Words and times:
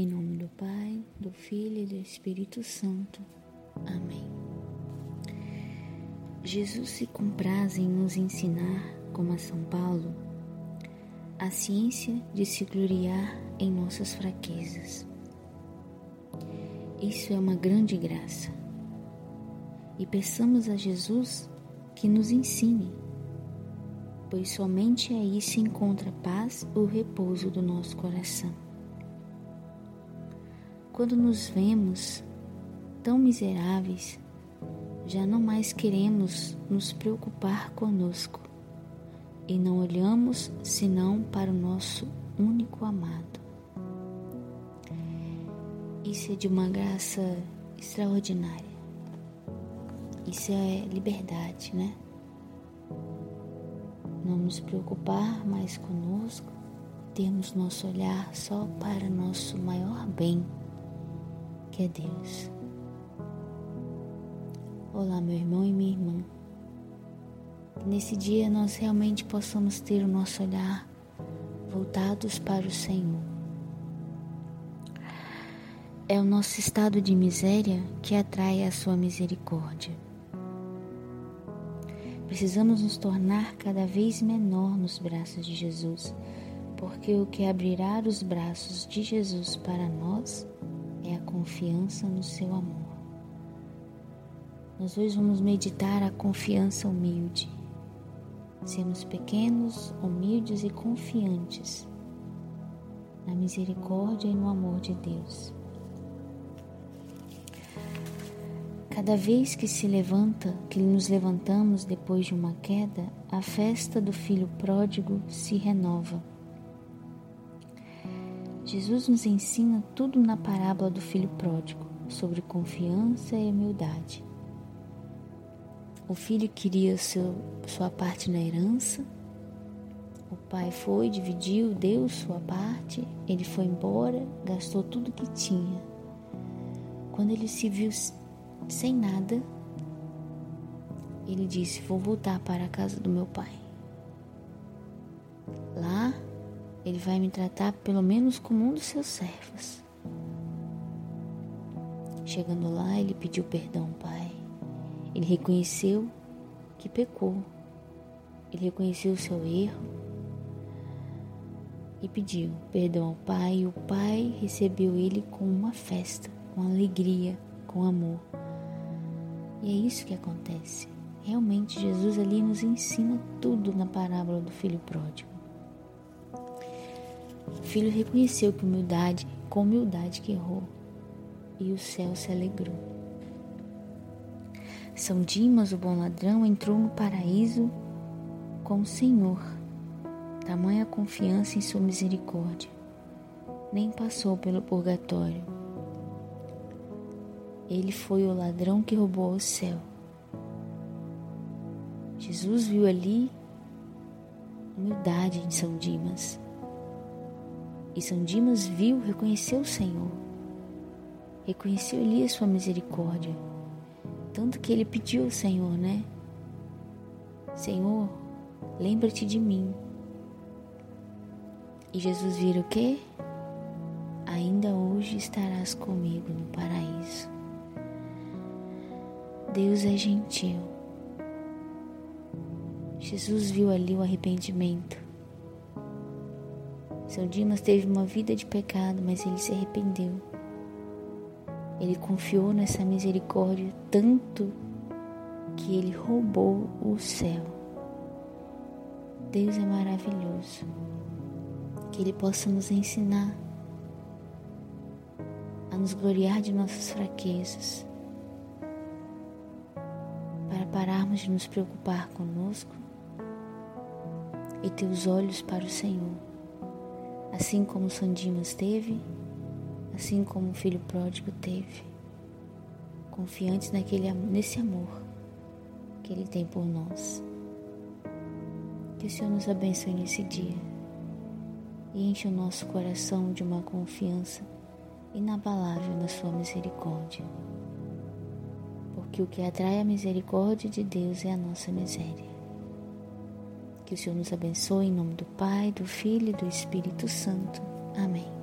Em 0.00 0.06
nome 0.06 0.36
do 0.36 0.46
Pai, 0.50 1.04
do 1.18 1.32
Filho 1.32 1.78
e 1.78 1.84
do 1.84 1.96
Espírito 1.96 2.62
Santo. 2.62 3.20
Amém. 3.84 4.30
Jesus 6.44 6.90
se 6.90 7.06
compraz 7.08 7.76
em 7.76 7.88
nos 7.88 8.16
ensinar, 8.16 8.80
como 9.12 9.32
a 9.32 9.38
São 9.38 9.60
Paulo, 9.64 10.14
a 11.36 11.50
ciência 11.50 12.14
de 12.32 12.46
se 12.46 12.64
gloriar 12.64 13.42
em 13.58 13.72
nossas 13.72 14.14
fraquezas. 14.14 15.04
Isso 17.02 17.32
é 17.32 17.36
uma 17.36 17.56
grande 17.56 17.96
graça. 17.96 18.52
E 19.98 20.06
peçamos 20.06 20.68
a 20.68 20.76
Jesus 20.76 21.50
que 21.96 22.06
nos 22.06 22.30
ensine, 22.30 22.94
pois 24.30 24.52
somente 24.52 25.12
aí 25.12 25.40
se 25.40 25.58
encontra 25.58 26.10
a 26.10 26.22
paz 26.22 26.64
e 26.72 26.78
o 26.78 26.84
repouso 26.84 27.50
do 27.50 27.60
nosso 27.60 27.96
coração. 27.96 28.67
Quando 30.98 31.14
nos 31.14 31.48
vemos 31.50 32.24
tão 33.04 33.16
miseráveis, 33.16 34.18
já 35.06 35.24
não 35.24 35.40
mais 35.40 35.72
queremos 35.72 36.58
nos 36.68 36.92
preocupar 36.92 37.70
conosco 37.70 38.40
e 39.46 39.56
não 39.56 39.78
olhamos 39.78 40.50
senão 40.64 41.22
para 41.22 41.52
o 41.52 41.54
nosso 41.54 42.08
único 42.36 42.84
amado. 42.84 43.38
Isso 46.02 46.32
é 46.32 46.34
de 46.34 46.48
uma 46.48 46.68
graça 46.68 47.22
extraordinária. 47.78 48.76
Isso 50.26 50.50
é 50.50 50.84
liberdade, 50.92 51.76
né? 51.76 51.94
Não 54.24 54.36
nos 54.36 54.58
preocupar 54.58 55.46
mais 55.46 55.78
conosco, 55.78 56.52
termos 57.14 57.54
nosso 57.54 57.86
olhar 57.86 58.34
só 58.34 58.66
para 58.80 59.08
nosso 59.08 59.56
maior 59.56 60.04
bem 60.08 60.44
que 61.78 61.84
é 61.84 61.88
Deus. 61.88 62.50
Olá, 64.92 65.20
meu 65.20 65.36
irmão 65.36 65.64
e 65.64 65.72
minha 65.72 65.92
irmã. 65.92 66.24
Que 67.78 67.88
nesse 67.88 68.16
dia 68.16 68.50
nós 68.50 68.74
realmente 68.74 69.24
possamos 69.24 69.78
ter 69.78 70.02
o 70.02 70.08
nosso 70.08 70.42
olhar 70.42 70.88
voltados 71.70 72.36
para 72.40 72.66
o 72.66 72.70
Senhor. 72.70 73.22
É 76.08 76.18
o 76.18 76.24
nosso 76.24 76.58
estado 76.58 77.00
de 77.00 77.14
miséria 77.14 77.80
que 78.02 78.16
atrai 78.16 78.64
a 78.64 78.72
sua 78.72 78.96
misericórdia. 78.96 79.94
Precisamos 82.26 82.82
nos 82.82 82.96
tornar 82.96 83.54
cada 83.54 83.86
vez 83.86 84.20
menor 84.20 84.76
nos 84.76 84.98
braços 84.98 85.46
de 85.46 85.54
Jesus, 85.54 86.12
porque 86.76 87.14
o 87.14 87.24
que 87.24 87.46
abrirá 87.46 88.02
os 88.04 88.20
braços 88.20 88.84
de 88.84 89.04
Jesus 89.04 89.54
para 89.54 89.88
nós 89.88 90.44
é 91.08 91.16
a 91.16 91.20
confiança 91.20 92.06
no 92.06 92.22
seu 92.22 92.54
amor. 92.54 92.86
Nós 94.78 94.96
hoje 94.96 95.16
vamos 95.16 95.40
meditar 95.40 96.02
a 96.02 96.10
confiança 96.10 96.86
humilde. 96.86 97.48
Sermos 98.64 99.04
pequenos, 99.04 99.94
humildes 100.02 100.62
e 100.62 100.70
confiantes 100.70 101.88
na 103.26 103.34
misericórdia 103.34 104.28
e 104.28 104.34
no 104.34 104.48
amor 104.48 104.80
de 104.80 104.94
Deus. 104.94 105.52
Cada 108.90 109.16
vez 109.16 109.54
que 109.54 109.68
se 109.68 109.86
levanta, 109.86 110.52
que 110.68 110.80
nos 110.80 111.08
levantamos 111.08 111.84
depois 111.84 112.26
de 112.26 112.34
uma 112.34 112.54
queda, 112.54 113.04
a 113.30 113.40
festa 113.40 114.00
do 114.00 114.12
filho 114.12 114.48
pródigo 114.58 115.22
se 115.28 115.56
renova. 115.56 116.22
Jesus 118.68 119.08
nos 119.08 119.24
ensina 119.24 119.82
tudo 119.94 120.20
na 120.20 120.36
parábola 120.36 120.90
do 120.90 121.00
filho 121.00 121.30
pródigo, 121.38 121.86
sobre 122.06 122.42
confiança 122.42 123.34
e 123.34 123.48
humildade. 123.48 124.22
O 126.06 126.14
filho 126.14 126.46
queria 126.50 126.98
seu, 126.98 127.34
sua 127.66 127.88
parte 127.88 128.30
na 128.30 128.38
herança, 128.38 129.02
o 130.30 130.36
pai 130.36 130.70
foi, 130.70 131.08
dividiu, 131.08 131.72
deu 131.72 132.10
sua 132.10 132.40
parte, 132.40 133.08
ele 133.26 133.42
foi 133.42 133.64
embora, 133.64 134.22
gastou 134.44 134.82
tudo 134.82 135.12
que 135.12 135.26
tinha. 135.30 135.80
Quando 137.12 137.30
ele 137.30 137.48
se 137.48 137.70
viu 137.70 137.90
sem 138.68 138.94
nada, 138.94 139.42
ele 141.26 141.46
disse: 141.46 141.80
Vou 141.80 141.98
voltar 141.98 142.38
para 142.40 142.66
a 142.66 142.68
casa 142.68 143.00
do 143.00 143.08
meu 143.08 143.24
pai. 143.24 143.52
Lá 145.74 145.97
ele 146.88 146.98
vai 146.98 147.18
me 147.18 147.30
tratar 147.30 147.72
pelo 147.72 148.02
menos 148.02 148.38
como 148.38 148.64
um 148.64 148.74
dos 148.74 148.84
seus 148.84 149.06
servos. 149.06 149.82
Chegando 152.24 152.72
lá, 152.72 152.98
ele 152.98 153.14
pediu 153.14 153.44
perdão, 153.44 153.90
Pai. 154.00 154.30
Ele 155.14 155.24
reconheceu 155.24 156.08
que 156.78 156.88
pecou. 156.88 157.42
Ele 158.52 158.64
reconheceu 158.64 159.12
o 159.12 159.16
seu 159.16 159.44
erro 159.44 159.80
e 162.02 162.08
pediu 162.08 162.50
perdão 162.70 163.08
ao 163.08 163.14
Pai. 163.14 163.58
E 163.58 163.66
o 163.66 163.72
Pai 163.72 164.34
recebeu 164.40 164.96
ele 164.96 165.22
com 165.30 165.44
uma 165.44 165.72
festa, 165.72 166.30
com 166.54 166.62
alegria, 166.62 167.38
com 167.66 167.84
amor. 167.84 168.20
E 169.62 169.70
é 169.70 169.86
isso 169.86 170.06
que 170.06 170.14
acontece. 170.14 170.88
Realmente, 171.22 171.80
Jesus 171.80 172.18
ali 172.18 172.40
nos 172.40 172.62
ensina 172.62 173.18
tudo 173.40 173.74
na 173.74 173.86
parábola 173.86 174.40
do 174.40 174.50
filho 174.50 174.78
pródigo. 174.80 175.37
O 177.48 177.62
filho 177.62 177.90
reconheceu 177.90 178.52
que 178.52 178.64
humildade, 178.64 179.26
com 179.48 179.62
humildade 179.62 180.20
que 180.20 180.32
errou, 180.32 180.62
e 181.58 181.72
o 181.72 181.78
céu 181.78 182.14
se 182.14 182.30
alegrou. 182.30 182.74
São 184.94 185.22
Dimas, 185.22 185.72
o 185.72 185.78
bom 185.78 185.98
ladrão, 185.98 186.44
entrou 186.44 186.76
no 186.78 186.90
paraíso 186.90 187.70
com 188.64 188.80
o 188.80 188.86
Senhor. 188.86 189.40
Tamanha 190.44 190.84
confiança 190.84 191.56
em 191.56 191.60
sua 191.60 191.80
misericórdia. 191.80 192.70
Nem 193.72 193.90
passou 193.90 194.36
pelo 194.36 194.60
purgatório. 194.60 195.42
Ele 197.70 197.92
foi 197.92 198.26
o 198.26 198.34
ladrão 198.34 198.82
que 198.82 198.94
roubou 198.94 199.32
o 199.32 199.40
céu. 199.40 199.78
Jesus 202.18 202.66
viu 202.66 202.86
ali 202.86 203.30
humildade 204.76 205.38
em 205.38 205.50
São 205.50 205.76
Dimas. 205.76 206.40
E 207.98 208.14
Dimas 208.22 208.64
viu, 208.64 209.00
reconheceu 209.00 209.58
o 209.58 209.64
Senhor. 209.64 210.08
Reconheceu 211.44 212.00
ali 212.00 212.22
a 212.22 212.28
sua 212.28 212.46
misericórdia. 212.46 213.36
Tanto 214.32 214.60
que 214.60 214.72
ele 214.72 214.84
pediu 214.84 215.24
ao 215.24 215.30
Senhor, 215.32 215.72
né? 215.72 216.04
Senhor, 217.56 218.08
lembra-te 218.78 219.26
de 219.26 219.40
mim. 219.40 219.74
E 221.92 221.98
Jesus 221.98 222.36
vira 222.36 222.60
o 222.60 222.64
quê? 222.64 223.00
Ainda 224.26 224.68
hoje 224.68 225.16
estarás 225.16 225.74
comigo 225.74 226.28
no 226.28 226.46
paraíso. 226.52 227.28
Deus 229.52 229.84
é 229.84 229.96
gentil. 229.96 230.60
Jesus 233.00 233.50
viu 233.50 233.72
ali 233.72 233.96
o 233.96 234.02
arrependimento. 234.02 235.07
São 237.08 237.26
Dimas 237.26 237.60
teve 237.60 237.90
uma 237.90 238.04
vida 238.04 238.36
de 238.36 238.46
pecado, 238.46 239.02
mas 239.04 239.26
ele 239.26 239.38
se 239.38 239.52
arrependeu. 239.52 240.12
Ele 241.80 241.96
confiou 241.96 242.52
nessa 242.52 242.84
misericórdia 242.84 243.72
tanto 243.90 244.52
que 245.56 245.76
ele 245.76 245.90
roubou 245.90 246.68
o 246.80 246.98
céu. 246.98 247.58
Deus 249.30 249.58
é 249.58 249.60
maravilhoso. 249.60 250.64
Que 251.92 252.02
Ele 252.02 252.12
possa 252.12 252.48
nos 252.48 252.70
ensinar 252.70 253.34
a 255.70 255.76
nos 255.76 255.92
gloriar 255.92 256.40
de 256.40 256.52
nossas 256.52 256.90
fraquezas, 256.90 257.86
para 260.48 260.64
pararmos 260.72 261.20
de 261.20 261.30
nos 261.30 261.46
preocupar 261.46 262.08
conosco 262.08 262.74
e 264.62 264.70
ter 264.70 264.86
os 264.86 265.06
olhos 265.06 265.42
para 265.42 265.64
o 265.64 265.68
Senhor. 265.68 266.27
Assim 267.38 267.64
como 267.64 267.88
Sandimas 267.88 268.52
teve, 268.52 269.00
assim 269.94 270.24
como 270.24 270.50
o 270.50 270.54
filho 270.54 270.80
pródigo 270.88 271.30
teve, 271.40 271.84
confiantes 273.12 273.70
naquele, 273.70 274.12
nesse 274.12 274.58
amor 274.58 275.00
que 276.02 276.12
Ele 276.12 276.26
tem 276.26 276.44
por 276.44 276.66
nós. 276.66 277.22
Que 278.98 279.06
o 279.06 279.10
Senhor 279.10 279.30
nos 279.30 279.48
abençoe 279.48 279.94
nesse 279.94 280.24
dia 280.24 280.56
e 281.94 282.10
enche 282.10 282.26
o 282.26 282.32
nosso 282.32 282.66
coração 282.66 283.32
de 283.32 283.44
uma 283.44 283.62
confiança 283.62 284.42
inabalável 285.14 285.96
na 285.96 286.08
Sua 286.08 286.32
misericórdia. 286.32 287.24
Porque 288.96 289.22
o 289.22 289.28
que 289.28 289.42
atrai 289.42 289.78
a 289.80 289.84
misericórdia 289.84 290.68
de 290.68 290.82
Deus 290.82 291.24
é 291.24 291.30
a 291.30 291.36
nossa 291.36 291.70
miséria. 291.70 292.37
Que 293.88 293.94
o 293.94 293.96
Senhor 293.96 294.14
nos 294.14 294.34
abençoe 294.34 294.84
em 294.84 294.92
nome 294.92 295.14
do 295.14 295.24
Pai, 295.24 295.72
do 295.72 295.86
Filho 295.86 296.28
e 296.28 296.32
do 296.34 296.46
Espírito 296.46 297.08
Santo. 297.08 297.62
Amém. 297.96 298.37